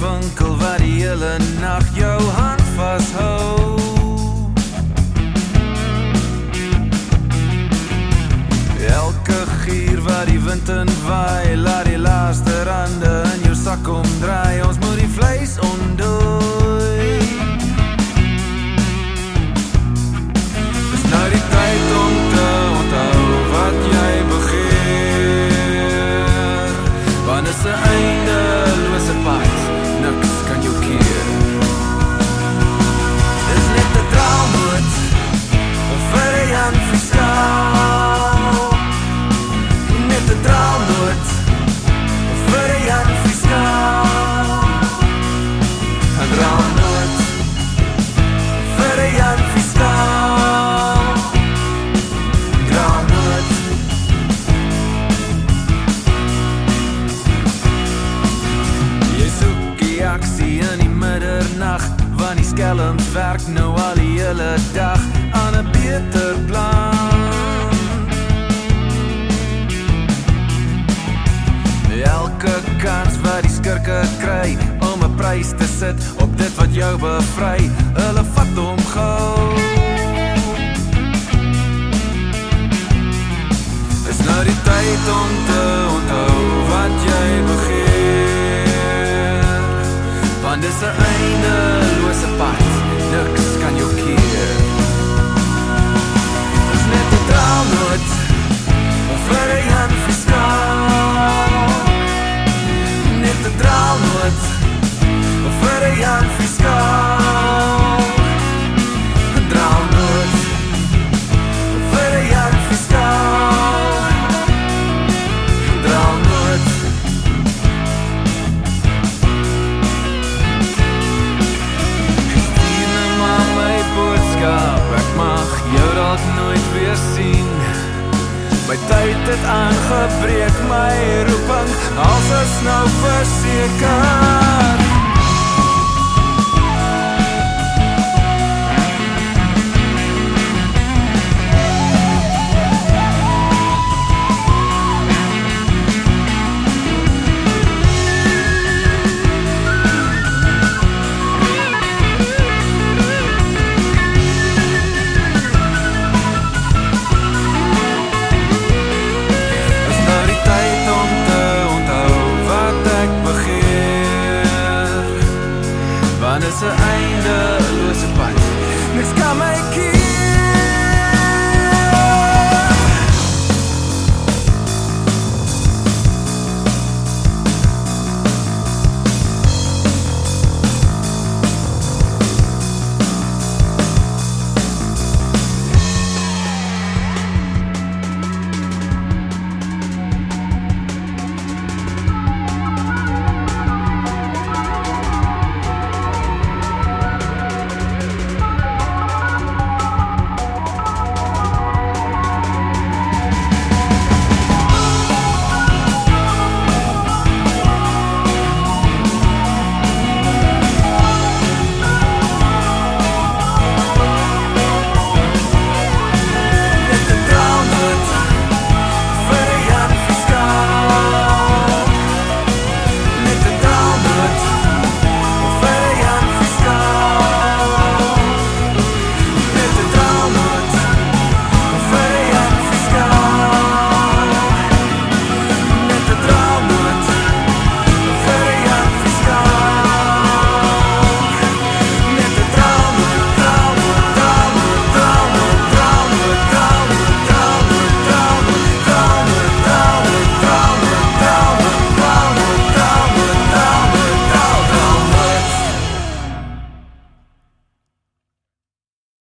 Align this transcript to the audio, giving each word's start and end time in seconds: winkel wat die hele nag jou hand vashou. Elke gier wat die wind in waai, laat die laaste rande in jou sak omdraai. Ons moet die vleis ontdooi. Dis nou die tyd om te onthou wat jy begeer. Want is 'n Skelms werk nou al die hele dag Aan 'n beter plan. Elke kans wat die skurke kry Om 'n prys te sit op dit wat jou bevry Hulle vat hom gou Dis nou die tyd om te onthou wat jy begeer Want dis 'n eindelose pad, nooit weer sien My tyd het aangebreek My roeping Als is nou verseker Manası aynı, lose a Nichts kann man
winkel 0.00 0.56
wat 0.56 0.78
die 0.78 1.00
hele 1.00 1.38
nag 1.60 1.84
jou 1.94 2.22
hand 2.36 2.62
vashou. 2.76 3.80
Elke 8.86 9.46
gier 9.64 10.00
wat 10.04 10.26
die 10.26 10.40
wind 10.40 10.68
in 10.68 10.88
waai, 11.06 11.56
laat 11.56 11.84
die 11.88 11.98
laaste 11.98 12.62
rande 12.68 13.12
in 13.34 13.40
jou 13.48 13.56
sak 13.56 13.88
omdraai. 13.88 14.62
Ons 14.68 14.78
moet 14.84 14.98
die 15.00 15.12
vleis 15.18 15.58
ontdooi. 15.70 17.18
Dis 20.92 21.04
nou 21.12 21.26
die 21.34 21.44
tyd 21.52 21.86
om 22.02 22.14
te 22.34 22.48
onthou 22.80 23.20
wat 23.54 23.78
jy 23.94 24.12
begeer. 24.32 25.86
Want 27.26 27.48
is 27.48 27.64
'n 27.64 28.45
Skelms 62.86 63.12
werk 63.12 63.46
nou 63.50 63.72
al 63.74 63.94
die 63.98 64.20
hele 64.20 64.54
dag 64.72 65.00
Aan 65.30 65.54
'n 65.58 65.70
beter 65.72 66.34
plan. 66.46 66.94
Elke 72.04 72.54
kans 72.78 73.14
wat 73.22 73.42
die 73.42 73.50
skurke 73.50 74.00
kry 74.22 74.56
Om 74.78 75.02
'n 75.02 75.14
prys 75.16 75.50
te 75.58 75.66
sit 75.78 75.98
op 76.22 76.38
dit 76.38 76.54
wat 76.54 76.74
jou 76.74 76.98
bevry 76.98 77.70
Hulle 77.94 78.24
vat 78.34 78.54
hom 78.54 78.78
gou 78.94 79.54
Dis 84.06 84.20
nou 84.28 84.44
die 84.44 84.60
tyd 84.68 85.04
om 85.20 85.30
te 85.50 85.62
onthou 85.96 86.38
wat 86.70 86.94
jy 87.10 87.26
begeer 87.50 87.96
Want 90.42 90.62
dis 90.62 90.80
'n 90.80 90.94
eindelose 91.12 92.28
pad, 92.38 92.75
nooit 126.96 127.16
weer 127.16 127.24
sien 127.24 127.46
My 128.68 128.76
tyd 128.88 129.28
het 129.28 129.44
aangebreek 129.44 130.56
My 130.68 131.22
roeping 131.28 131.70
Als 131.96 132.30
is 132.42 132.62
nou 132.64 132.88
verseker 132.88 134.45
Manası 166.36 166.66
aynı, 166.66 167.58
lose 167.88 168.06
a 168.06 168.30
Nichts 168.96 169.14
kann 169.14 169.36
man 169.36 169.95